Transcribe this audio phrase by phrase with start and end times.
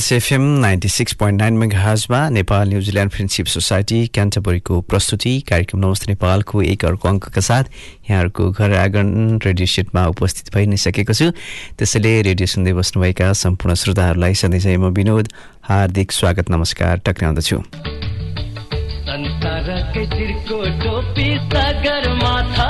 [0.00, 6.06] Plains FM ninety six point nine मेगाजमा Nepal New Zealand friendship society क्यान्टबरीको प्रस्तुति कार्यक्रम नमस्ते
[6.08, 7.64] नेपालको एक अर्को अङ्कका साथ
[8.08, 11.30] यहाँहरूको घर आँगन रेडियो सेटमा उपस्थित भइ नै सकेको छु।
[11.76, 15.28] त्यसैले रेडियो सुन्दै बस्नुभएका सम्पूर्ण श्रोताहरूलाई सधैँ म विनोद
[15.68, 17.60] हार्दिक स्वागत नमस्कार टक्राउँदछु
[20.80, 22.69] टोपी सगरमाथा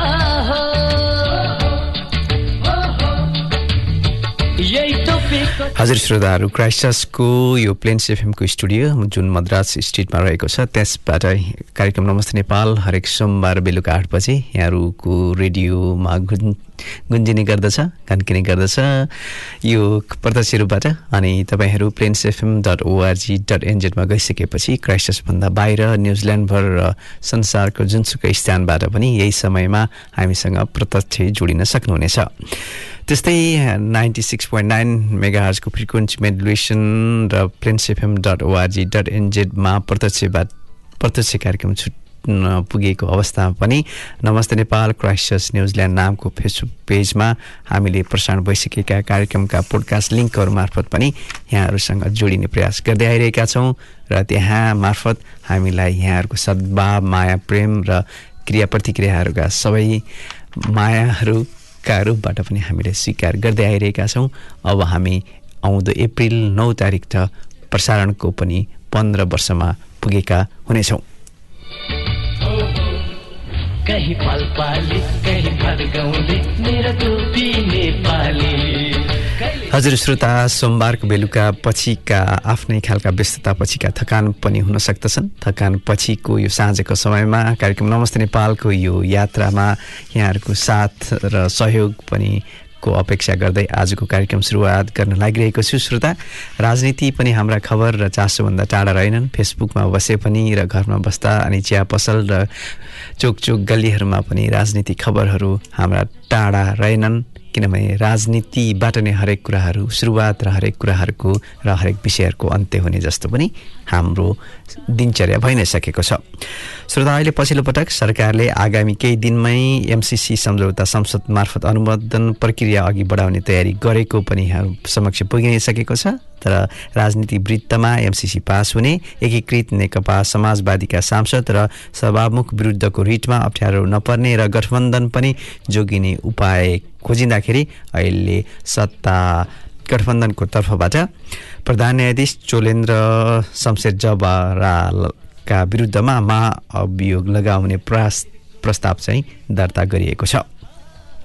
[5.81, 7.27] हजुर श्रोताहरू क्राइस्टसको
[7.59, 11.25] यो प्लेन्स एफएमको स्टुडियो जुन मद्रास स्ट्रिटमा रहेको छ त्यसबाट
[11.77, 16.53] कार्यक्रम नमस्ते नेपाल हरेक सोमबार बेलुका आठ बजे यहाँहरूको रेडियोमा गुन्
[17.13, 18.77] गुन्जिने गर्दछ कन्किने गर्दछ।
[19.65, 19.81] यो
[20.21, 26.95] प्रत्यक्ष रूपबाट अनि तपाईँहरू Plains FM dot ORG dot एनजेडमा गइसकेपछि क्राइस्टसभन्दा बाहिर न्युजिल्यान्डभर र
[27.25, 29.83] संसारको जुनसुकै स्थानबाट पनि यही समयमा
[30.17, 32.19] हामीसँग प्रत्यक्ष जोडिन सक्नुहुनेछ।
[33.11, 36.83] त्यस्तै नाइन्टी सिक्स पोइन्ट नाइन मेगाहर्सको फ्रिक्वेन्सी मोडुलेसन
[37.29, 40.49] र Plains FM dot ORG dot एनजेडमा प्रत्यक्षबाट
[40.97, 41.93] प्रत्यक्ष कार्यक्रम छुट
[42.71, 43.83] पुगेको अवस्थामा पनि
[44.23, 47.29] Namaste Nepal Christchurch New Zealand नामको फेसबुक पेजमा
[47.67, 51.13] हामीले प्रसारण भइसकेका कार्यक्रमका पोडकास्ट लिङ्कहरू मार्फत पनि
[51.53, 53.69] यहाँहरूसँग जोडिने प्रयास गर्दै आइरहेका छौँ
[54.09, 58.03] र त्यहाँ मार्फत हामीलाई यहाँहरूको सद्भाव माया प्रेम र
[58.47, 59.89] क्रिया प्रतिक्रियाहरूका सबै
[60.69, 61.43] मायाहरू
[61.87, 64.29] का रूपबाट पनि हामीले स्वीकार गर्दै आइरहेका छौँ।
[64.65, 65.23] अब हामी
[65.65, 67.29] आउँदो अप्रिल नौ तारिक त
[67.71, 69.69] प्रसारणको पनि पन्ध्र वर्षमा
[70.03, 71.01] पुगेका हुनेछौँ।
[77.01, 78.70] टोपी नेपाली।
[79.71, 86.39] हजुर श्रोता सोमबारको बेलुका पछिका आफ्नै खालका व्यस्तता पछिका थकान पनि हुन सक्दछन्। थकान पछिको
[86.43, 89.67] यो साँझको समयमा कार्यक्रम नमस्ते नेपालको यो यात्रामा
[90.17, 92.43] यहाँहरूको साथ र सहयोग पनि
[92.83, 96.11] को अपेक्षा गर्दै आजको कार्यक्रम सुरुवात गर्न लागिरहेको छु श्रोता।
[96.59, 101.61] राजनीति पनि हाम्रा खबर र चासोभन्दा टाढा रहेनन्। फेसबुकमा बसे पनि र घरमा बस्दा अनि
[101.63, 102.47] चिया पसल र
[103.23, 110.45] चोक चोक गल्लीहरूमा पनि राजनीतिक खबरहरू हाम्रा टाढा रहेनन्। किनभने राजनीतिबाट नै हरेक कुराहरू सुरुवात
[110.45, 111.31] र हरेक कुराहरूको
[111.67, 113.51] र हरेक विषयहरूको अन्त्य हुने जस्तो पनि
[113.91, 114.27] हाम्रो
[114.91, 116.23] दिनचर्या भइ नै सकेको छ।
[116.89, 119.59] श्रोता अहिले पछिल्लो पटक सरकारले आगामी केही दिनमै
[119.91, 124.45] एमसिसी सम्झौता संसद मार्फत अनुमोदन प्रक्रिया अघि बढाउने तयारी गरेको पनि
[124.87, 126.07] समक्ष पुगि नै सकेको छ।
[126.43, 126.53] तर
[126.97, 128.93] राजनीतिक वृत्तमा एमसिसी पास हुने
[129.23, 135.35] एकीकृत नेकपा समाजवादीका सांसद र सभामुख विरुद्धको रिटमा अप्ठ्यारो नपर्ने र गठबन्धन पनि
[135.71, 139.19] जोगिने उपाय खोजिँदाखेरि अहिले सत्ता
[139.91, 140.97] गठबन्धनको तर्फबाट
[141.67, 142.95] प्रधान न्यायाधीश चोलेन्द्र
[143.55, 148.27] शमशेर जबरालका विरुद्धमा महाअभियोग लगाउने प्रयास
[148.63, 150.37] प्रस्ताव चाहिँ दर्ता गरिएको छ।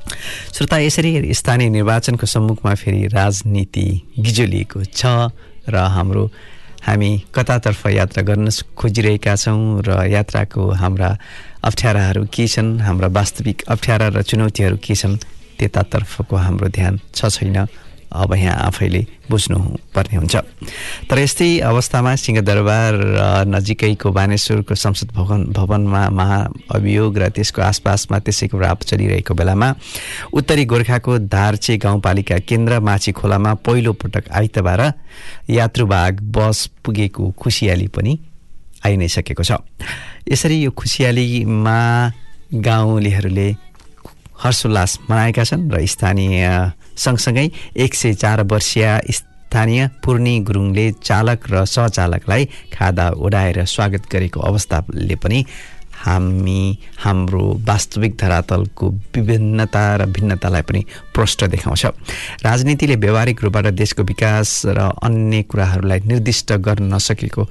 [0.05, 3.85] श्रोता यसरी स्थानीय निर्वाचनको सम्मुखमा फेरि राजनीति
[4.19, 5.33] गिजोलिएको छ
[5.69, 6.23] र हाम्रो
[6.85, 11.09] हामी कतातर्फ यात्रा गर्न खोजिरहेका छौँ र यात्राको हाम्रा
[11.65, 15.17] अप्ठ्याराहरू के छन् हाम्रा वास्तविक अप्ठ्यारा र चुनौतीहरू के छन्
[15.57, 17.65] त्यतातर्फको हाम्रो ध्यान छ छैन।
[18.15, 19.59] अब यहाँ आफैले बुझ्नु
[19.95, 20.35] पर्ने हुन्छ।
[21.09, 22.93] तर यस्तै अवस्थामा सिंहदरबार
[23.47, 29.67] नजिकैको बानेश्वरको संसद भवन भवनमा महाअभियोग र त्यसको आसपासमा त्यसैको राप चलिरहेको बेलामा
[30.33, 34.81] उत्तरी गोर्खाको धारचे गाउँपालिका केन्द्र माछी खोलामा पहिलो पटक आइतबार
[35.49, 38.19] यात्रुवाहक बस पुगेको खुसियाली पनि
[38.85, 39.51] आइ नै सकेको छ।
[40.29, 41.77] यसरी यो खुसियालीमा
[42.53, 43.49] गाउँलेहरूले
[44.35, 46.45] हर्षोल्लास मनाएका छन् र स्थानीय
[46.97, 54.39] सँगसँगै एक सय चार वर्षीय स्थानीय पूर्णी गुरुङले चालक र सहचालकलाई खादा ओढाएर स्वागत गरेको
[54.39, 55.45] अवस्थाले पनि
[55.95, 60.81] हामी हाम्रो वास्तविक धरातलको विभिन्नता र भिन्नतालाई पनि
[61.15, 61.85] प्रष्ट देखाउँछ।
[62.45, 67.43] राजनीतिले व्यावहारिक रूपबाट देशको विकास र अन्य कुराहरूलाई निर्दिष्ट गर्न नसकेको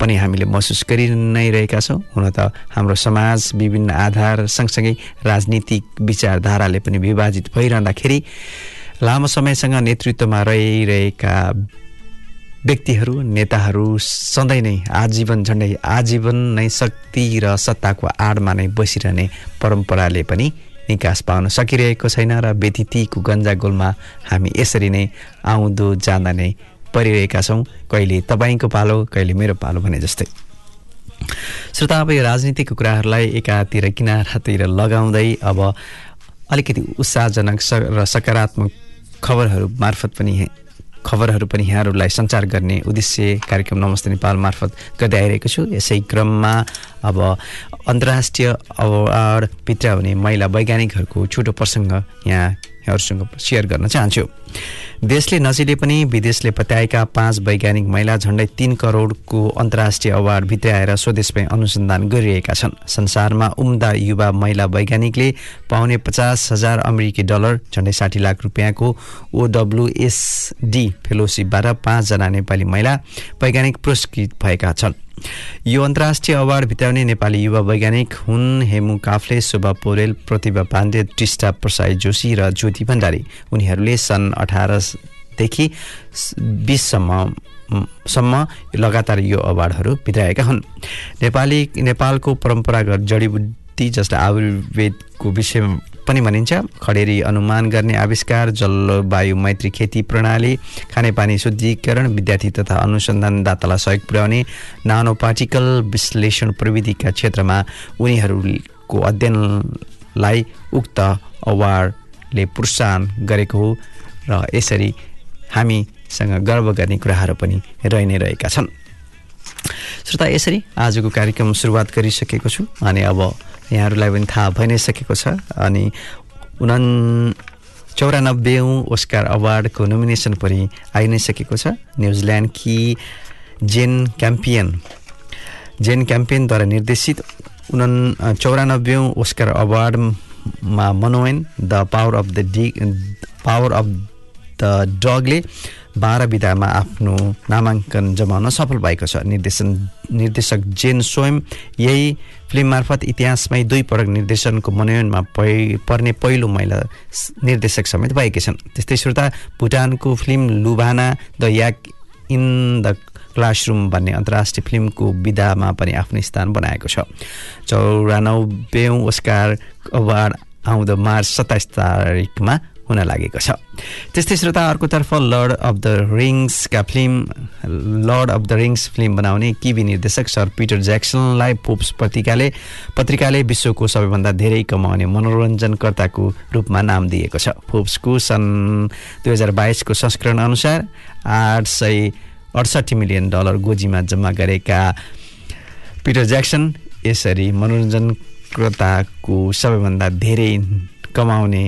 [0.00, 4.92] पनि हामीले महसुस गरि नै रहेका छौँ। हुन त हाम्रो समाज विभिन्न आधार सँगसँगै
[5.24, 8.18] राजनीतिक विचारधाराले पनि विभाजित भइरहँदाखेरि
[9.02, 11.34] लामो समयसँग नेतृत्वमा रहिरहेका
[12.66, 19.28] व्यक्तिहरू नेताहरू सधैँ नै आजीवन झन्डै आजीवन नै शक्ति र सत्ताको आडमा नै बसिरहने
[19.60, 20.46] परम्पराले पनि
[20.88, 23.88] निकास पाउन सकिरहेको छैन र व्यतिथिको गन्जागोलमा
[24.30, 25.04] हामी यसरी नै
[25.44, 26.50] आउँदो जाँदा नै
[26.94, 30.26] परिरहेका छौँ। कहिले तपाईँको पालो कहिले मेरो पालो भने जस्तै।
[31.74, 35.58] श्रोता अब यो राजनीतिको कुराहरूलाई एकातिर किनारातिर लगाउँदै अब
[36.52, 38.70] अलिकति उत्साहजनक स र सकारात्मक
[39.24, 40.32] खबरहरू मार्फत पनि
[41.04, 44.70] खबरहरू पनि यहाँहरूलाई सञ्चार गर्ने उद्देश्य कार्यक्रम नमस्ते नेपाल मार्फत
[45.00, 46.54] गर्दै आइरहेको छु। यसै क्रममा
[47.04, 47.16] अब
[47.88, 48.48] अन्तर्राष्ट्रिय
[48.80, 51.92] अवार्ड भित्र हुने महिला वैज्ञानिकहरूको छोटो प्रसङ्ग
[52.26, 52.48] यहाँ
[52.84, 54.24] यहाँहरूसँग सेयर गर्न चाहन्छु।
[55.04, 61.44] देशले नजिले पनि विदेशले पत्याएका पाँच वैज्ञानिक महिला झन्डै तिन करोडको अन्तर्राष्ट्रिय अवार्ड भित्राएर स्वदेशमै
[61.52, 65.30] अनुसन्धान गरिरहेका छन्। संसारमा उम्दा युवा महिला वैज्ञानिकले
[65.70, 68.96] पाउने पचास हजार अमेरिकी डलर झन्डै साठी लाख रुपियाँको
[69.34, 72.98] ओडब्लुएसडी फेलोसिपबाट पाँचजना नेपाली महिला
[73.42, 75.03] वैज्ञानिक पुरस्कृत भएका छन्।
[75.66, 81.50] यो अन्तर्राष्ट्रिय अवार्ड भित्राउने नेपाली युवा वैज्ञानिक हुन् हेमु काफ्ले शोभा पौडेल प्रतिभा पाण्डे टिस्टा
[81.50, 85.70] प्रसाई जोशी र ज्योति भण्डारी। उनीहरूले सन् अठारदेखि
[86.40, 87.34] बिससम्म
[88.06, 88.46] सम्म
[88.76, 90.60] लगातार यो अवार्डहरू भित्राएका हुन्।
[91.22, 96.52] नेपाली नेपालको परम्परागत जडीबुटी जसलाई आयुर्वेदको विषयमा पनि भनिन्छ
[96.82, 100.52] खडेरी अनुमान गर्ने आविष्कार जलवायु मैत्री खेती प्रणाली
[100.92, 104.40] खानेपानी शुद्धिकरण विद्यार्थी तथा अनुसन्धानदातालाई सहयोग पुर्याउने
[104.86, 107.56] नानो पार्टिकल विश्लेषण प्रविधिका क्षेत्रमा
[108.00, 113.68] उनीहरूको अध्ययनलाई उक्त अवार्डले प्रोत्साहन गरेको हो
[114.30, 114.90] र यसरी
[115.56, 118.68] हामीसँग गर्व गर्ने कुराहरू पनि रहि रहेका छन्।
[119.64, 123.20] श्रोता यसरी आजको कार्यक्रम सुरुवात गरिसकेको छु। अनि अब
[123.72, 125.90] यहाँहरूलाई पनि थाहा भइ नै सकेको छ। अनि
[126.60, 126.76] उना
[127.96, 132.78] चौरानब्बेौँ ओस्कार अवार्डको नोमिनेसन पनि आइ नै सकेको छ न्युजिल्यान्डकी
[133.62, 134.66] जेन क्याम्पियन।
[135.80, 137.22] जेन क्याम्पियनद्वारा निर्देशित
[137.74, 142.66] उना चौरानब्बेौँ ओस्कार अवार्डमा मनोयन the power of the the
[143.44, 143.86] power of
[144.60, 145.38] the डगले
[145.94, 147.14] बाह्र विधामा आफ्नो
[147.50, 149.68] नामाङ्कन जमाउन सफल भएको छ। निर्देशन
[150.10, 151.40] निर्देशक जेन स्वयं
[151.80, 152.16] यही
[152.50, 155.20] फिल्म मार्फत इतिहासमै दुई पटक निर्देशनको मनोनयनमा
[155.86, 156.82] पर्ने पहिलो महिला
[157.44, 159.24] निर्देशक समेत भएकी छन्। त्यस्तै श्रोता
[159.60, 161.06] भुटानको film Lunana
[161.40, 161.76] the yak
[162.30, 162.96] in the
[163.34, 167.06] classroom भन्ने अन्तर्राष्ट्रिय फिल्मको विधामा पनि आफ्नो स्थान बनाएको छ।
[167.70, 169.46] चौरानब्बेौँ ओस्कार
[169.94, 170.32] अवार्ड
[170.64, 172.54] आउँदो मार्च सत्ताइस तारिकमा
[172.88, 173.56] हुन लागेको छ।
[174.12, 177.12] त्यस्तै श्रोता अर्कोतर्फ lord of the रिङ्सका film
[178.08, 182.46] lord of the rings film बनाउने किबी निर्देशक सर पिटर ज्याक्सनलाई पोप्स पत्रिकाले
[182.96, 188.48] पत्रिकाले विश्वको सबैभन्दा धेरै कमाउने मनोरञ्जनकर्ताको रूपमा नाम दिएको छ। फोप्सको सन्
[189.24, 190.78] दुई हजार बाइसको संस्करण अनुसार
[191.24, 191.96] आठ सय
[192.54, 194.80] अडसट्ठी मिलियन डलर गोजीमा जम्मा गरेका
[196.04, 196.62] पिटर ज्याक्सन
[197.06, 200.52] यसरी मनोरञ्जनकर्ताको सबैभन्दा धेरै
[201.16, 201.64] कमाउने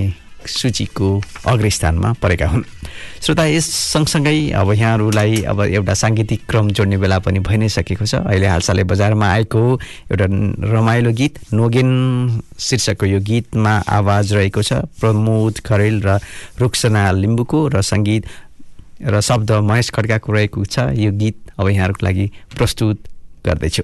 [0.49, 1.07] सूचीको
[1.47, 2.63] अग्रस्थानमा परेका हुन्।
[3.21, 8.05] श्रोता यस सँगसँगै अब यहाँहरूलाई अब एउटा साङ्गीतिक क्रम जोड्ने बेला पनि भइ नै सकेको
[8.05, 9.61] छ। अहिले हालसालै बजारमा आएको
[10.11, 10.25] एउटा
[10.71, 11.89] रमाइलो गीत नोगेन
[12.59, 16.19] शीर्षकको यो गीतमा आवाज रहेको छ। प्रमोद खरेल र
[16.61, 18.23] रुक्सना लिम्बुको र सङ्गीत
[19.01, 22.25] र शब्द महेश खड्काको रहेको छ। यो गीत अब यहाँहरूको लागि
[22.57, 22.97] प्रस्तुत
[23.45, 23.83] गर्दैछु।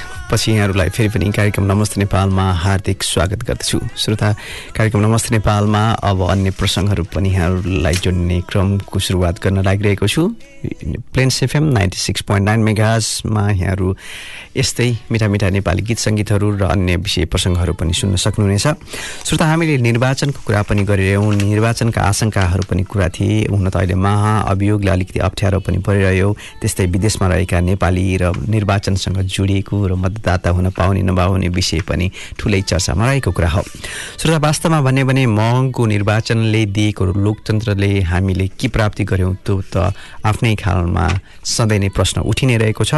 [0.31, 4.31] पछि यहाँहरूलाई फेरि पनि कार्यक्रम नमस्ते नेपालमा हार्दिक स्वागत गर्दछु। श्रोता
[4.77, 10.23] कार्यक्रम नमस्ते नेपालमा अब अन्य प्रसङ्गहरू पनि यहाँहरूलाई जोड्ने क्रमको सुरुवात गर्न लागिरहेको छु।
[11.11, 13.95] Plains FM ninety six point nine मेगाजमा यहाँहरू
[14.55, 18.67] यस्तै मिठा मिठा नेपाली गीत सङ्गीतहरू र अन्य विषय प्रसङ्गहरू पनि सुन्न सक्नुहुनेछ।
[19.27, 24.91] श्रोता हामीले निर्वाचनको कुरा पनि गरिरह्यौँ। निर्वाचनका आशंकाहरू पनि कुरा थिए। हुन त अहिले महाअभियोगले
[24.91, 26.29] अलिकति अप्ठ्यारो पनि परिरह्यो।
[26.61, 32.61] त्यस्तै विदेशमा रहेका नेपाली र निर्वाचनसँग जोडिएको र मतदाता हुन पाउने नपाउने विषय पनि ठुलै
[32.61, 33.61] चर्चामा रहेको कुरा हो।
[34.21, 39.93] श्रोता वास्तवमा भन्यो भने महँगो निर्वाचनले दिएको लोकतन्त्रले हामीले के प्राप्ति गऱ्यौँ त्यो त
[40.25, 41.07] आफ्नै खालमा
[41.45, 42.93] सधैँ नै प्रश्न उठि नै रहेको छ।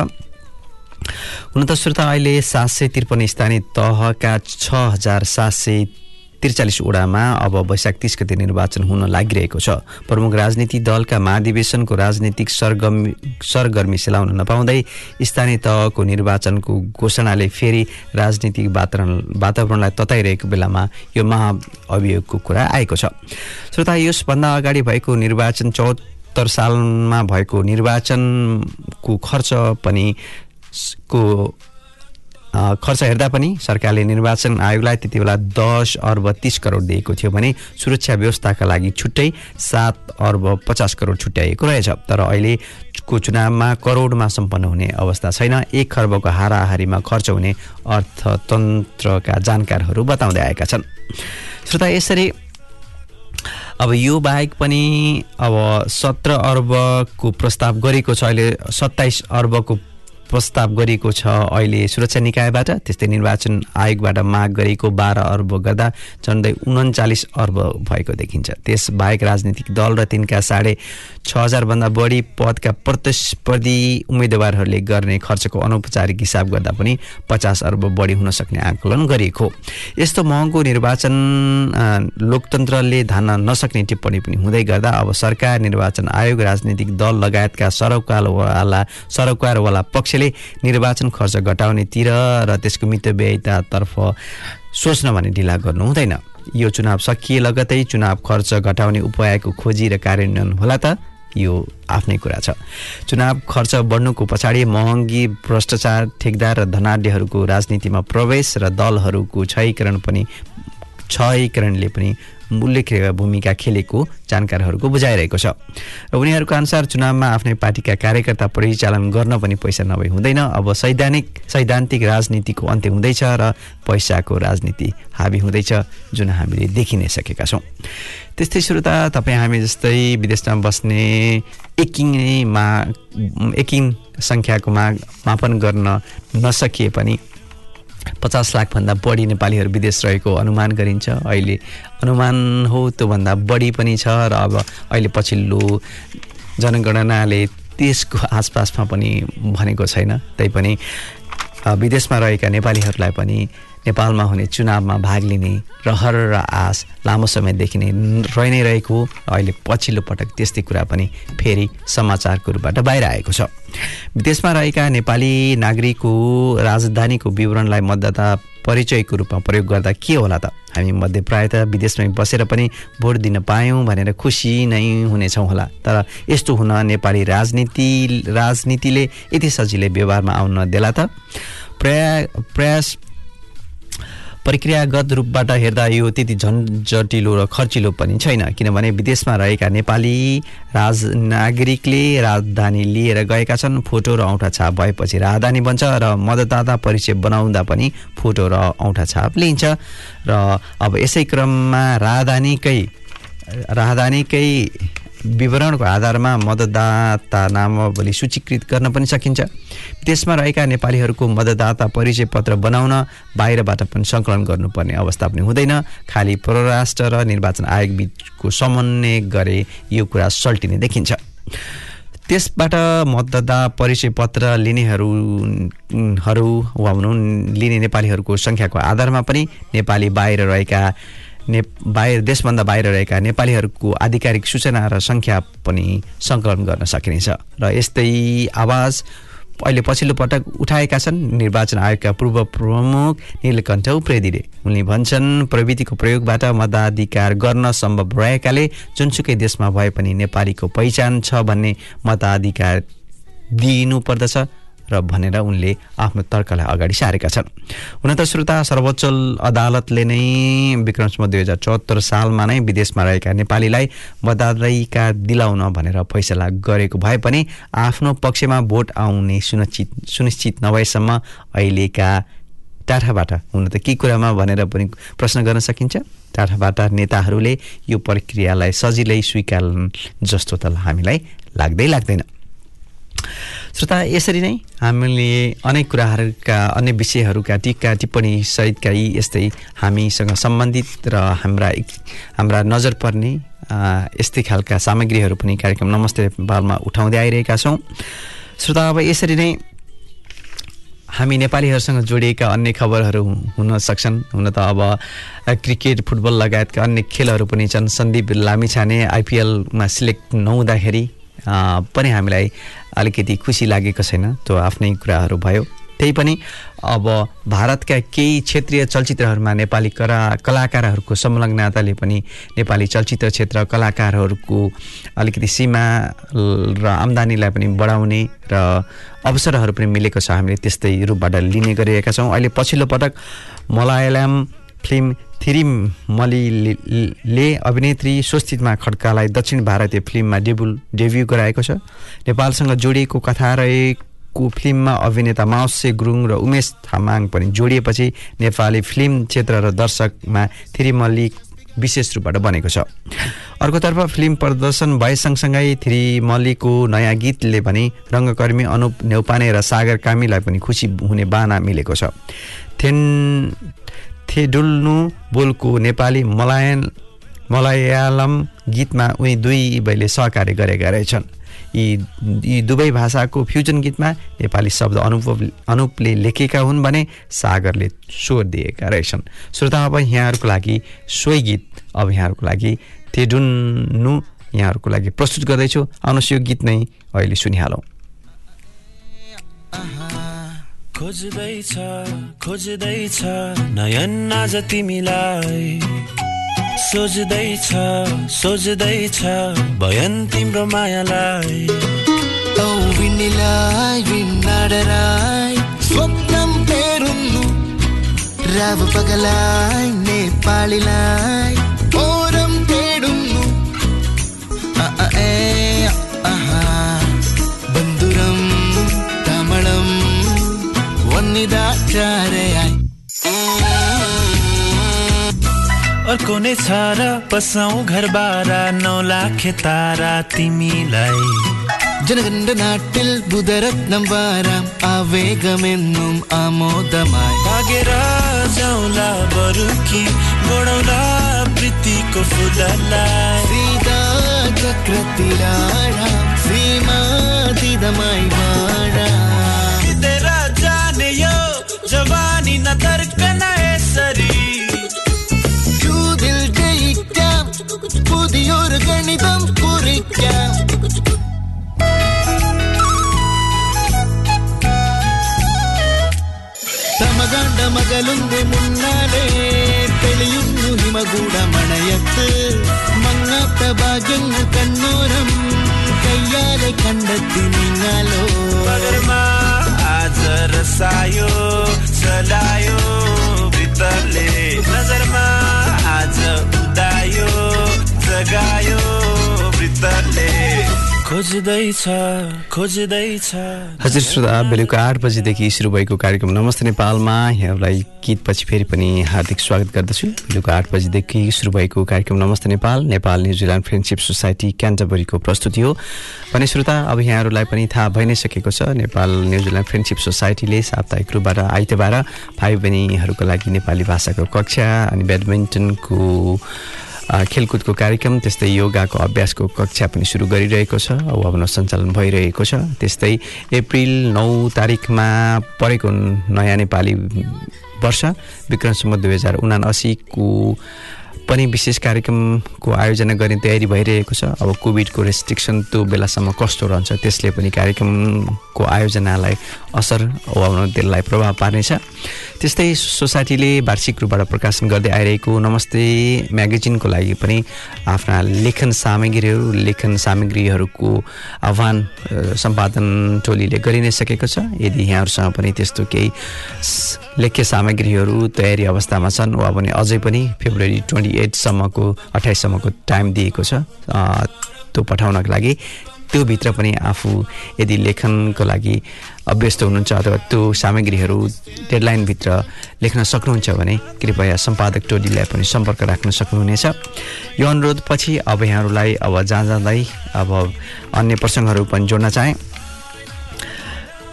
[1.55, 5.85] हुन त श्रोता अहिले सात सय त्रिपन्न स्थानीय तहका छ हजार सात सय
[6.43, 12.49] त्रिचालिस वडामा अब वैशाख तिस गते निर्वाचन हुन लागिरहेको छ। प्रमुख राजनीति दलका महाधिवेशनको राजनीतिक
[12.49, 14.79] सरगर्मी सरगर्मी सेलाउन नपाउँदै
[15.23, 17.83] स्थानीय तहको निर्वाचनको घोषणाले फेरि
[18.15, 20.83] राजनीतिक वातावरण वातावरणलाई तताइरहेको बेलामा
[21.15, 23.15] यो महाअभियोगको कुरा आएको छ।
[23.71, 30.05] श्रोता यसभन्दा अगाडि भएको निर्वाचन चौहत्तर सालमा भएको निर्वाचनको खर्च पनि
[31.07, 31.23] को
[32.53, 37.53] खर्च हेर्दा पनि सरकारले निर्वाचन आयोगलाई त्यति बेला दस अर्ब तिस करोड दिएको थियो भने
[37.77, 44.65] सुरक्षा व्यवस्थाका लागि छुट्टै सात अर्ब पचास करोड छुट्याइएको रहेछ। तर अहिलेको चुनावमा करोडमा सम्पन्न
[44.65, 47.53] हुने अवस्था छैन। एक खर्बको हाराहारीमा खर्च हुने
[47.87, 50.83] अर्थतन्त्रका जानकारहरू बताउँदै आएका छन्।
[51.65, 52.31] श्रोता यसरी
[53.81, 59.77] अब यो बाहेक पनि अब सत्र अर्बको प्रस्ताव गरेको छ। अहिले सत्ताइस अर्बको
[60.29, 65.87] प्रस्ताव गरिएको छ अहिले सुरक्षा निकायबाट। त्यस्तै निर्वाचन आयोगबाट माग गरेको बाह्र अर्ब गर्दा
[66.25, 67.57] झन्डै उन्चालिस अर्ब
[67.89, 70.73] भएको देखिन्छ। त्यसबाहेक राजनीतिक दल र तिनका साढे
[71.23, 76.97] छ हजारभन्दा बढी पदका प्रतिस्पर्धी उम्मेदवारहरूले गर्ने खर्चको अनौपचारिक हिसाब गर्दा पनि
[77.29, 79.51] पचास अर्ब बढी हुन सक्ने आकलन गरिएको।
[79.99, 81.15] यस्तो महँगो निर्वाचन
[82.21, 88.83] लोकतन्त्रले धान्न नसक्ने टिप्पणी पनि हुँदै गर्दा अब सरकार निर्वाचन आयोग राजनीतिक दल लगायतका सरोकारवाला
[89.09, 90.22] सरोकारवाला पक्षले
[90.63, 92.09] निर्वाचन खर्च घटाउनेतिर
[92.49, 93.93] र त्यसको मितव्ययितातर्फ
[94.73, 96.13] सोच्न भने ढिला गर्नु हुँदैन।
[96.55, 100.97] यो चुनाव सकिए लगतै चुनाव खर्च घटाउने उपायको खोजी र कार्यान्वयन होला त
[101.33, 101.53] यो
[101.89, 102.53] आफ्नै कुरा छ।
[103.09, 110.21] चुनाव खर्च बढ्नुको पछाडि महँगी भ्रष्टाचार ठेकदार र धनाढ्यहरूको राजनीतिमा प्रवेश र दलहरूको क्षयीकरण पनि
[111.09, 112.15] क्षयीकरणले पनि
[112.53, 115.57] उल्लेख्य भूमिका खेलेको जानकारहरूको बुझाइरहेको छ।
[116.13, 121.49] र उनीहरूको अनुसार चुनावमा आफ्नै पार्टीका कार्यकर्ता परिचालन गर्न पनि पैसा नभई हुँदैन। अब सैद्धान्तिक
[121.49, 123.53] सैद्धान्तिक राजनीतिको अन्त्य हुँदैछ र
[123.87, 125.71] पैसाको राजनीति हाबी हुँदैछ
[126.13, 127.61] जुन हामीले देखि नै सकेका छौँ।
[128.37, 131.01] त्यस्तै श्रोता तपाईँ हामी जस्तै विदेशमा बस्ने
[131.81, 132.65] एकिङमा
[133.57, 133.83] एकिङ
[134.21, 134.93] सङ्ख्याको माग
[135.25, 135.87] मापन गर्न
[136.37, 137.17] नसकिए पनि
[138.23, 141.55] पचास लाखभन्दा बढी नेपालीहरू विदेश रहेको अनुमान गरिन्छ। अहिले
[142.03, 144.53] अनुमान हो त्योभन्दा बढी पनि छ र अब
[144.91, 145.61] अहिले पछिल्लो
[146.59, 147.45] जनगणनाले
[147.77, 149.09] त्यसको आसपासमा पनि
[149.57, 150.77] भनेको छैन। तैपनि
[151.65, 153.37] विदेशमा रहेका नेपालीहरूलाई पनि
[153.85, 155.53] नेपालमा हुने चुनावमा भाग लिने
[155.87, 157.89] रहर र आश लामो समयदेखि नै
[158.31, 158.95] रहि नै रहेको
[159.27, 161.05] अहिले पछिल्लो पटक त्यस्तै कुरा पनि
[161.39, 163.41] फेरि समाचारको रूपबाट बाहिर आएको छ।
[164.15, 166.11] विदेशमा रहेका नेपाली नागरिकको
[166.63, 168.27] राजधानीको विवरणलाई मतदाता
[168.63, 170.55] परिचयको रूपमा प्रयोग गर्दा के होला त?
[170.75, 172.69] हामी मध्ये प्रायः त विदेशमै बसेर पनि
[173.01, 177.87] भोट दिन पायौँ भनेर खुसी नै हुनेछौँ होला। तर यस्तो हुन नेपाली राजनीति
[178.31, 181.11] राजनीतिले यति सजिलै व्यवहारमा आउन नदेला त?
[181.81, 182.09] प्रया
[182.55, 182.97] प्रयास
[184.45, 190.15] प्रक्रियागत रूपबाट हेर्दा यो त्यति झन्झटिलो र खर्चिलो पनि छैन किनभने विदेशमा रहेका नेपाली
[190.75, 196.75] राज नागरिकले राजधानी लिएर गएका छन् फोटो र औँठा छाप भएपछि राजधानी बन्छ र मतदाता
[196.75, 199.63] परिचय बनाउँदा पनि फोटो र औँठा छाप लिइन्छ।
[200.27, 200.31] र
[200.81, 202.79] अब यसै क्रममा राजधानीकै
[203.71, 204.49] राजधानीकै
[205.25, 209.41] विवरणको आधारमा मतदाता नामावली सूचीकृत गर्न पनि सकिन्छ।
[210.05, 212.93] त्यसमा रहेका नेपालीहरूको मतदाता परिचय पत्र बनाउन
[213.37, 215.73] बाहिरबाट पनि सङ्कलन गर्नुपर्ने अवस्था पनि हुँदैन।
[216.09, 221.11] खालि परराष्ट्र र निर्वाचन आयोग बिचको समन्वय गरे यो कुरा सल्टिने देखिन्छ।
[222.23, 222.75] त्यसबाट
[223.07, 225.09] मतदाता परिचय पत्र लिनेहरू
[226.23, 226.49] हरू
[226.79, 227.15] वा भनौँ
[227.51, 229.41] लिने नेपालीहरूको सङ्ख्याको आधारमा पनि
[229.73, 230.81] नेपाली बाहिर रहेका
[231.49, 237.71] ने बाहिर देशभन्दा बाहिर रहेका नेपालीहरूको आधिकारिक सूचना र सङ्ख्या पनि सङ्कलन गर्न सकिनेछ। र
[237.77, 239.03] यस्तै आवाज
[239.53, 246.43] अहिले पछिल्लो पटक उठाएका छन्। निर्वाचन आयोगका पूर्व प्रमुख नीलकण्ठ उप्रेतीले उनले भन्छन् प्रविधिको प्रयोगबाट
[246.57, 248.65] मताधिकार गर्न सम्भव रहेकाले
[248.97, 252.83] जुनसुकै देशमा भए पनि नेपालीको पहिचान छ भन्ने मताधिकार
[253.53, 254.37] दिइनुपर्दछ
[254.91, 257.47] र भनेर उनले आफ्नो तर्कलाई अगाडि सारेका छन्।
[258.03, 259.03] हुन त श्रोता सर्वोच्च
[259.39, 260.21] अदालतले नै
[260.83, 263.89] विक्रमसम्म दुई हजार चौहत्तर सालमा नै विदेशमा रहेका नेपालीलाई
[264.25, 271.19] मताधिकार दिलाउन भनेर फैसला गरेको भए पनि आफ्नो पक्षमा भोट आउने सुनिश्चित सुनिश्चित नभएसम्म
[271.55, 272.09] अहिलेका
[272.87, 274.85] टाठाबाट हुन त के कुरामा भनेर पनि
[275.17, 275.97] प्रश्न गर्न सकिन्छ?
[276.35, 277.53] टाठाबाट नेताहरूले
[277.89, 279.63] यो प्रक्रियालाई सजिलै स्वीकार
[280.23, 281.17] जस्तो त हामीलाई
[281.55, 282.21] लाग्दै लाग्दैन।
[283.73, 285.29] श्रोता यसरी नै हामीले
[285.65, 289.47] अनेक कुराहरूका अन्य विषयहरूका टिका टिप्पणी सहितका यी यस्तै
[289.81, 291.69] हामीसँग सम्बन्धित र हाम्रा
[292.37, 293.31] हाम्रा नजर पर्ने
[294.21, 297.77] यस्तै खालका सामग्रीहरू पनि कार्यक्रम नमस्ते नेपालमा उठाउँदै आइरहेका छौँ।
[298.59, 299.49] श्रोता अब यसरी नै
[301.13, 303.23] हामी नेपालीहरूसँग जोडिएका अन्य खबरहरू
[303.57, 304.79] हुन सक्छन्। हुन त अब
[305.61, 311.03] क्रिकेट फुटबल लगायतका अन्य खेलहरू पनि छन्। सन्दीप लामिछाने आइपिएलमा सिलेक्ट नहुँदाखेरि
[311.47, 312.51] पनि हामीलाई
[312.97, 315.63] अलिकति खुसी लागेको छैन। त्यो आफ्नै कुराहरू भयो।
[315.93, 316.37] त्यही पनि
[316.83, 317.05] अब
[317.47, 322.17] भारतका केही क्षेत्रीय चलचित्रहरूमा नेपाली कला कलाकारहरूको संलग्नताले पनि
[322.57, 324.57] नेपाली चलचित्र क्षेत्र कलाकारहरूको
[325.17, 325.83] अलिकति सीमा
[326.35, 328.83] र आम्दानीलाई पनि बढाउने र
[329.23, 333.13] अवसरहरू पनि मिलेको छ। हामीले त्यस्तै रूपबाट लिने गरिरहेका छौँ। अहिले पछिल्लो पटक
[333.71, 334.33] मलयालम
[334.85, 340.65] फिल्म थिरिमलीले अभिनेत्री स्वस्तिमा खड्कालाई दक्षिण भारतीय फिल्ममा डेब्यु
[340.95, 341.71] डेब्यू गराएको छ।
[342.27, 349.25] नेपालसँग जोडिएको कथा रहेको फिल्ममा अभिनेता माउसे गुरुङ र उमेश तामाङ पनि जोडिएपछि नेपाली फिल्म
[349.25, 350.47] क्षेत्र र दर्शकमा
[350.79, 351.31] थिरिमल्ली
[351.73, 352.77] विशेष रूपबाट बनेको छ।
[353.61, 360.39] अर्कोतर्फ फिल्म प्रदर्शन भए सँगसँगै थिरिमल्लीको नयाँ गीतले पनि रङ्गकर्मी अनुप नेौपाने र सागर कामीलाई
[360.45, 362.13] पनि खुसी हुने बाना मिलेको छ।
[362.77, 362.97] थेन
[364.29, 364.95] थेडुल्नु
[365.33, 366.79] बोलको नेपाली मलायन
[367.51, 368.33] मलयालम
[368.69, 371.23] गीतमा उनी दुई बैले सहकार्य गरेका रहेछन्।
[371.75, 371.85] यी
[372.45, 374.09] यी दुवै भाषाको फ्युजन गीतमा
[374.41, 375.27] नेपाली शब्द अनुप
[375.69, 379.21] अनुपले लेखेका हुन् भने सागरले स्वर दिएका रहेछन्।
[379.53, 381.63] श्रोता अब यहाँहरूको लागि सोही गीत
[381.95, 382.77] अब यहाँहरूको लागि
[383.17, 384.13] थेडुन्नु
[384.55, 386.77] यहाँहरूको लागि प्रस्तुत गर्दैछु। आउनुहोस् यो गीत नै
[387.13, 387.81] अहिले सुनिहालौँ।
[390.97, 391.73] खोज्दैछ
[392.45, 393.19] खोज्दैछ
[393.77, 395.79] नयन आज तिमीलाई।
[396.77, 397.67] सोच्दैछ
[398.31, 399.21] सोच्दैछ
[399.81, 401.67] भयन तिम्रो मायालाई।
[408.55, 411.55] राव पगलाई नेपालीलाई
[415.17, 415.52] ए।
[421.33, 422.47] निदा चारे
[426.25, 426.67] कोने छ
[426.97, 431.23] र पसाउ घर बारा, नौ लाख तारा तिमीलाई
[432.07, 437.91] जनगणनाटिल बुधरत्नं वारां आवेगमेन्नुं आमोदमाय भागेर
[438.57, 440.03] जाउँला बरु कि
[440.47, 441.01] बढाउँला
[441.57, 443.99] प्रीतिको फुललाई सीता
[444.61, 445.43] चक्रतिर
[446.45, 446.99] सीमा
[447.61, 449.32] दिदमाई भाडा
[452.75, 453.41] തകർക്കണ
[453.87, 454.29] സരി
[455.79, 457.43] ക്യൂതിൽ ജയിക്കാം
[458.09, 460.51] പുതിയൊരു ഗണിതം കുറിക്കാം
[466.93, 469.23] സമകാണ്ട മകളുടെ മുന്നാലെ
[470.01, 472.27] തെളിയുന്നു ഹിമകൂടമണയത്ത്
[473.03, 475.29] മങ്ങാത്ത ഭാഗ്യങ്ങൾ കണ്ണോരം
[476.03, 478.23] കയ്യാലെ കണ്ടെത്തി നിന്നാലോ
[478.67, 479.21] പകർമാ
[479.93, 480.53] ആചര
[493.81, 499.39] हजुर श्रोता बेलुका आठ बजीदेखि सुरु भएको कार्यक्रम नमस्ते नेपालमा। यहाँलाई गीतपछि फेरि पनि हार्दिक
[499.39, 505.17] स्वागत गर्दछु। बेलुका आठ बजीदेखि सुरु भएको कार्यक्रम Namaste Nepal Nepal New Zealand friendship society क्यान्टबरीको
[505.19, 505.73] प्रस्तुति हो।
[506.33, 511.13] भने श्रोता अब यहाँहरूलाई पनि थाहा भइ नै सकेको छ नेपाल न्युजिल्यान्ड फ्रेन्डसिप सोसाइटीले साप्ताहिक
[511.13, 511.93] रूपबाट आइतबार
[512.41, 515.99] भाइ बहिनीहरूको लागि नेपाली भाषाको कक्षा अनि ब्याडमिन्टनको
[517.03, 523.13] खेलकुदको कार्यक्रम त्यस्तै योगाको अभ्यासको कक्षा पनि सुरु गरिरहेको छ अब सञ्चालन भइरहेको छ। त्यस्तै
[523.59, 525.07] अप्रिल नौ तारिकमा
[525.59, 525.89] परेको
[526.31, 526.93] नयाँ नेपाली
[527.83, 528.01] वर्ष
[528.49, 530.27] विक्रमसम्म दुई हजार उनासीको
[531.29, 536.91] पनि विशेष कार्यक्रमको आयोजना गर्ने तयारी भइरहेको छ। अब कोभिडको रेस्ट्रिक्सन त्यो बेलासम्म कस्तो रहन्छ
[537.03, 539.35] त्यसले पनि कार्यक्रमको आयोजनालाई
[539.73, 541.71] असर वा त्यसलाई प्रभाव पार्नेछ।
[542.39, 545.83] त्यस्तै सोसाइटीले वार्षिक रूपबाट प्रकाशन गर्दै आइरहेको नमस्ते
[546.35, 547.37] म्यागजिनको लागि पनि
[547.87, 550.89] आफ्ना लेखन सामग्रीहरू लेखन सामग्रीहरूको
[551.49, 551.75] आह्वान
[552.35, 552.85] सम्पादन
[553.25, 556.09] टोलीले गरि नै सकेको छ। यदि यहाँहरूसँग पनि त्यस्तो केही
[557.23, 563.43] लेख्य सामग्रीहरू तयारी अवस्थामा छन् वा भने अझै पनि फेब्रुअरी ट्वेन्टी एटसम्मको अठाइससम्मको टाइम दिएको
[563.43, 563.53] छ
[564.73, 565.57] त्यो पठाउनको लागि।
[566.11, 567.09] त्योभित्र पनि आफू
[567.59, 568.75] यदि लेखनको लागि
[569.33, 571.17] अभ्यस्त हुनुहुन्छ अथवा त्यो सामग्रीहरू
[571.69, 572.29] डेडलाइनभित्र
[572.83, 576.65] लेख्न सक्नुहुन्छ भने कृपया सम्पादक टोलीलाई पनि सम्पर्क राख्न सक्नुहुनेछ।
[577.39, 580.29] यो अनुरोध पछि अब यहाँहरूलाई अब जहाँ जाँदै अब
[580.93, 582.35] अन्य प्रसङ्गहरू पनि जोड्न चाहेँ।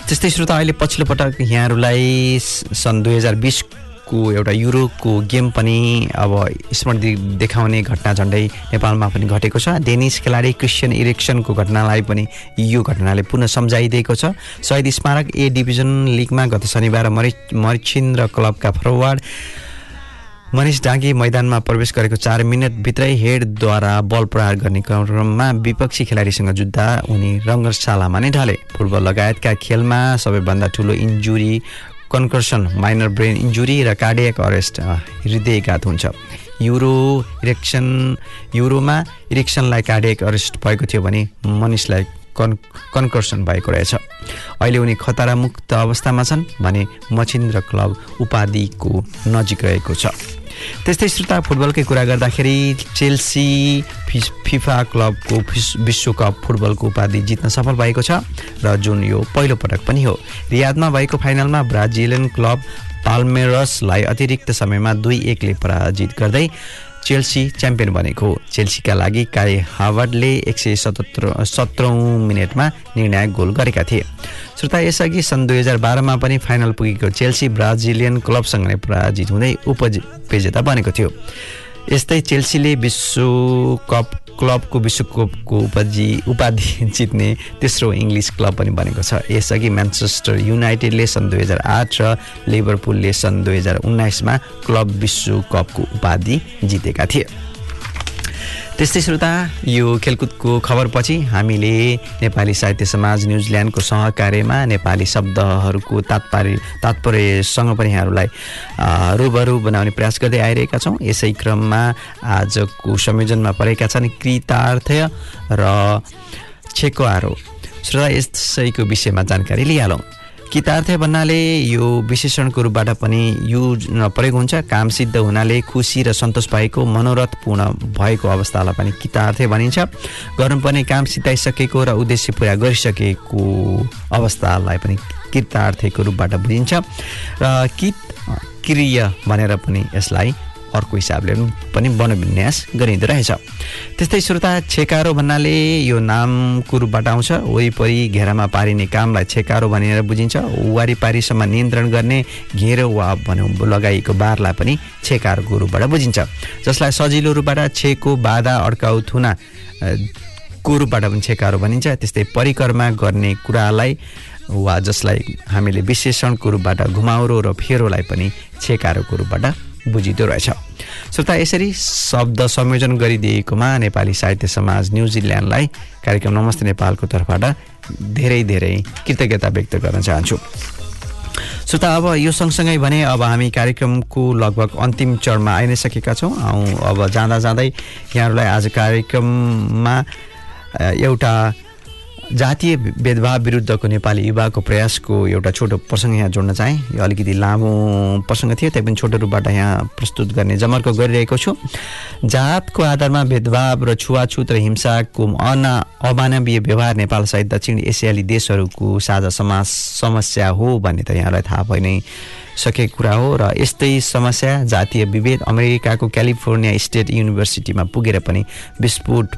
[0.09, 3.35] त्यस्तै श्रोता अहिले पछिल्लो पटक यहाँहरूलाई सन् दुई हजार
[4.11, 6.33] बिसको एउटा युरोको गेम पनि अब
[6.75, 8.43] स्मृति देखाउने घटना झन्डै
[8.75, 12.27] नेपालमा पनि घटेको छ। डेनिस खेलाडी क्रिस्चियन इरेक्सनको घटनालाई पनि
[12.59, 18.71] यो घटनाले पुनः सम्झाइदिएको छ। शहीद स्मारक ए डिभिजन लिगमा गत शनिबार मरि मरिचिन्द्र क्लबका
[18.83, 19.21] फरवार्ड
[20.51, 26.87] मनिष डाँगी मैदानमा प्रवेश गरेको चार मिनटभित्रै हेडद्वारा बल प्रहार गर्ने क्रममा विपक्षी खेलाडीसँग जुत्दा
[27.07, 31.53] उनी रङ्गशालामा नै ढले। फुटबल लगायतका खेलमा सबैभन्दा ठुलो injury
[32.13, 34.81] concussion minor brain injury र कार्डियक अरेस्ट
[35.25, 36.07] हृदयघात हुन्छ।
[36.63, 36.95] युरो
[37.45, 38.17] इरेक्सन
[38.55, 38.97] युरोमा
[39.33, 42.05] इरेक्सनलाई कार्डियक अरेस्ट भएको थियो भने मनिषलाई
[42.37, 42.57] कन्
[42.95, 43.95] कन्कर्सन भएको रहेछ।
[44.61, 48.91] अहिले उनी खतरामुक्त अवस्थामा छन् भने मचिन्द्र क्लब उपाधिको
[49.29, 50.07] नजिक रहेको छ।
[50.85, 52.57] त्यस्तै श्रोता फुटबलकै कुरा गर्दाखेरि
[52.97, 53.49] चेल्सी
[54.09, 55.37] फिस फिफा क्लबको
[55.85, 58.21] विश्वकप फुटबलको उपाधि जित्न सफल भएको छ
[58.65, 60.19] र जुन यो पहिलो पटक पनि हो।
[60.51, 62.59] रियादमा भएको फाइनलमा ब्राजिलियन क्लब
[63.07, 66.47] पाल्मेरसलाई अतिरिक्त समयमा दुई एकले पराजित गर्दै
[67.05, 73.83] चेल्सी च्याम्पियन बनेको चेल्सीका लागि काई हावर्डले एक सय सतहत्तर सत्रौँ मिनटमा निर्णायक गोल गरेका
[73.83, 74.05] थिए।
[74.59, 79.55] श्रोता यसअघि सन् दुई हजार बाह्रमा पनि फाइनल पुगेको चेल्सी ब्राजिलियन क्लबसँग नै पराजित हुँदै
[79.67, 81.09] उपविजेता बनेको थियो।
[81.89, 87.29] यस्तै चेल्सीले विश्वकप क्लबको विश्वकपको उपाधि उपाधि जित्ने
[87.61, 92.17] तेस्रो इङ्ग्लिस क्लब पनि बनेको छ। यसअघि म्यान्चेस्टर युनाइटेडले सन् दुई हजार आठ र
[92.49, 97.50] लिभरपुलले सन् दुई हजार उन्नाइसमा क्लब विश्वकपको उपाधि जितेका थिए।
[98.81, 99.31] त्यस्तै श्रोता
[99.69, 101.73] यो खेलकुदको खबरपछि हामीले
[102.25, 108.29] नेपाली साहित्य समाज न्युजिल्यान्डको सहकार्यमा नेपाली शब्दहरूको तात्पर्य तात्पर्यसँग पनि यहाँहरूलाई
[109.21, 111.83] रूबरू बनाउने प्रयास गर्दै आइरहेका छौँ। यसै क्रममा
[112.25, 114.89] आजको संयोजनमा परेका छन् कृतार्थ
[115.61, 116.01] र
[116.73, 117.37] छेको आरो।
[117.85, 120.01] श्रोता यसैको विषयमा जानकारी लिइहालौँ।
[120.53, 121.39] कितार्थ भन्नाले
[121.71, 123.87] यो विशेषणको रूपबाट पनि युज
[124.17, 127.63] प्रयोग हुन्छ। काम सिद्ध हुनाले खुसी र सन्तोष भएको मनोरथ पूर्ण
[127.95, 129.79] भएको अवस्थालाई पनि कितार्थ भनिन्छ।
[130.39, 133.41] गर्नुपर्ने काम सिद्धाइसकेको र उद्देश्य पुरा गरिसकेको
[134.11, 134.97] अवस्थालाई पनि
[135.31, 136.73] कृतार्थको रूपबाट बुझिन्छ।
[137.43, 137.99] र कित
[138.67, 140.35] क्रिय भनेर पनि यसलाई
[140.75, 141.35] अर्को हिसाबले
[141.75, 143.31] पनि वनविन्यास गरिँदो रहेछ।
[143.99, 150.37] त्यस्तै श्रोता छेकारो भन्नाले यो नामको रूपबाट आउँछ। वरिपरि घेरामा पारिने कामलाई छेकारो भनेर बुझिन्छ।
[150.71, 152.19] वारिपारीसम्म नियन्त्रण गर्ने
[152.57, 156.19] घेरो वा भनौँ लगाइएको बारलाई पनि छेकारोको रूपबाट बुझिन्छ।
[156.67, 159.37] जसलाई सजिलो रूपबाट छेको बाधा अड्काउ थुना
[160.65, 163.99] को रूपबाट पनि छेकारो भनिन्छ। त्यस्तै परिकरमा गर्ने कुरालाई
[164.51, 168.31] वा जसलाई हामीले विशेषणको रूपबाट घुमाउरो र फेरोलाई पनि
[168.61, 169.45] छेकारोको रूपबाट
[169.89, 170.51] बुझिँदो रहेछ।
[171.13, 175.67] श्रोता यसरी शब्द संयोजन गरिदिएकोमा नेपाली साहित्य समाज न्युजिल्यान्डलाई
[176.05, 177.45] कार्यक्रम नमस्ते नेपालको तर्फबाट
[178.15, 178.75] धेरै धेरै
[179.07, 180.37] कृतज्ञता व्यक्त गर्न चाहन्छु।
[181.67, 186.33] श्रोता अब यो सँगसँगै भने अब हामी कार्यक्रमको लगभग अन्तिम चरणमा आइ नै सकेका छौँ
[186.83, 187.67] अब जाँदा जाँदै
[188.17, 189.97] यहाँहरूलाई आज कार्यक्रममा
[190.81, 191.33] एउटा
[192.31, 197.71] जातीय भेदभाव विरुद्धको नेपाली युवाको प्रयासको एउटा छोटो प्रसङ्ग यहाँ जोड्न चाहेँ। यो अलिकति लामो
[198.29, 201.57] प्रसङ्ग थियो त्यही पनि छोटो रूपबाट यहाँ प्रस्तुत गर्ने जमर्को गरिरहेको छु।
[202.25, 205.73] जातको आधारमा भेदभाव र छुवाछुत र हिंसाको अना
[206.07, 211.63] अमानवीय व्यवहार नेपाल सहित दक्षिण एसियाली देशहरूको साझा समाज समस्या हो भन्ने त यहाँलाई थाहा
[211.67, 212.01] भइ नै
[212.57, 218.45] सकेको कुरा हो र यस्तै समस्या जातीय विभेद अमेरिकाको क्यालिफोर्निया स्टेट युनिभर्सिटीमा पुगेर पनि
[218.81, 219.37] विस्फोट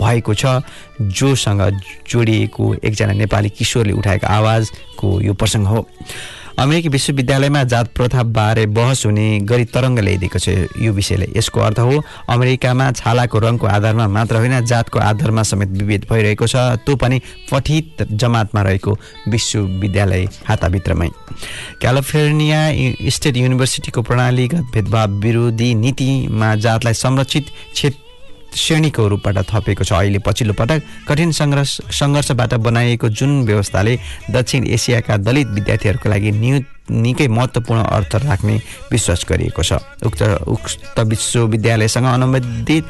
[0.00, 0.64] भएको छ
[0.98, 1.62] जोसँग
[2.10, 5.86] जोडिएको एकजना नेपाली किशोरले उठाएको आवाजको यो प्रसङ्ग हो।
[6.58, 12.02] अमेरिकी विश्वविद्यालयमा जात प्रथाबारे बहस हुने गरी तरङ्ग ल्याइदिएको छ यो विषयले। यसको अर्थ हो
[12.28, 18.02] अमेरिकामा छालाको रङको आधारमा मात्र होइन जातको आधारमा समेत विभेद भइरहेको छ त्यो पनि पठित
[18.12, 21.08] जमातमा रहेको विश्वविद्यालय हाताभित्रमै।
[21.80, 22.60] क्यालिफोर्निया
[23.08, 28.08] स्टेट युनिभर्सिटीको प्रणालीगत भेदभाव विरोधी नीतिमा जातलाई संरक्षित क्षेत्र
[28.54, 33.98] श्रेणीको रूपबाट थपेको छ। अहिले पछिल्लो पटक कठिन सङ्घर्ष सङ्घर्षबाट बनाइएको जुन व्यवस्थाले
[34.30, 36.58] दक्षिण एसियाका दलित विद्यार्थीहरूको लागि न्यु
[36.90, 38.54] निकै महत्त्वपूर्ण अर्थ राख्ने
[38.90, 42.84] विश्वास गरिएको छ। उक्त उक्त विश्वविद्यालयसँग अनुबन्धित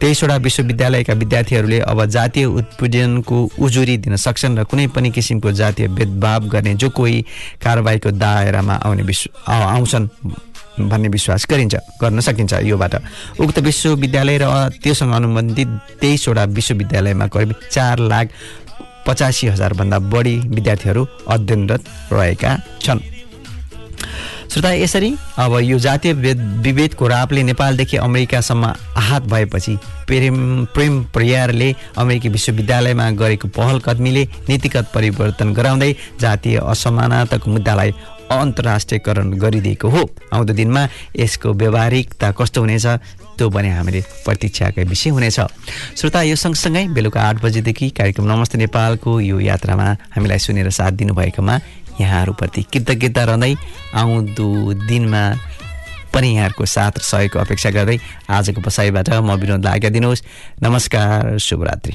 [0.00, 6.48] तेइसवटा विश्वविद्यालयका विद्यार्थीहरूले अब जातीय उत्पीडनको उजुरी दिन सक्छन् र कुनै पनि किसिमको जातीय भेदभाव
[6.50, 7.22] गर्ने जो कोही
[7.62, 10.08] कारवाहीको दायरामा आउने विश्व आउँछन्।
[10.80, 12.94] भन्ने विश्वास गरिन्छ गर्न सकिन्छ योबाट।
[13.40, 14.46] उक्त विश्वविद्यालय र
[14.82, 15.68] त्योसँग अनुबन्धित
[16.00, 18.26] तेइसवटा विश्वविद्यालयमा करिब चार लाख
[19.06, 23.00] पचासी हजारभन्दा बढी विद्यार्थीहरू अध्ययनरत रहेका छन्।
[24.46, 28.64] श्रोता यसरी अब यो जातीय भेद विभेदको रापले नेपालदेखि अमेरिकासम्म
[28.96, 37.50] आहत भएपछि प्रेम प्रेम परियारले अमेरिकी विश्वविद्यालयमा गरेको पहल कदमीले नीतिगत परिवर्तन गराउँदै जातीय असमानताको
[37.50, 37.90] मुद्दालाई
[38.30, 40.82] अन्तर्राष्ट्रियकरण गरिदिएको हो। आउँदो दिनमा
[41.16, 42.86] यसको व्यवहारिकता कस्तो हुनेछ
[43.38, 45.40] त्यो पनि हामीले प्रतीक्षाकै विषय हुनेछ।
[45.96, 51.54] श्रोता यो सँगसँगै बेलुका आठ बजेदेखि कार्यक्रम नमस्ते नेपालको यो यात्रामा हामीलाई सुनेर साथ दिनुभएकोमा
[52.00, 53.54] यहाँहरूप्रति कृतज्ञता रहँदै
[53.94, 54.48] आउँदो
[54.88, 55.22] दिनमा
[56.14, 57.98] पनि यहाँहरूको साथ र सहयोगको अपेक्षा गर्दै
[58.30, 60.24] आजको बसाइबाट म विनोदलाई आज्ञा दिनुहोस्
[60.62, 61.94] नमस्कार शुभरात्रि।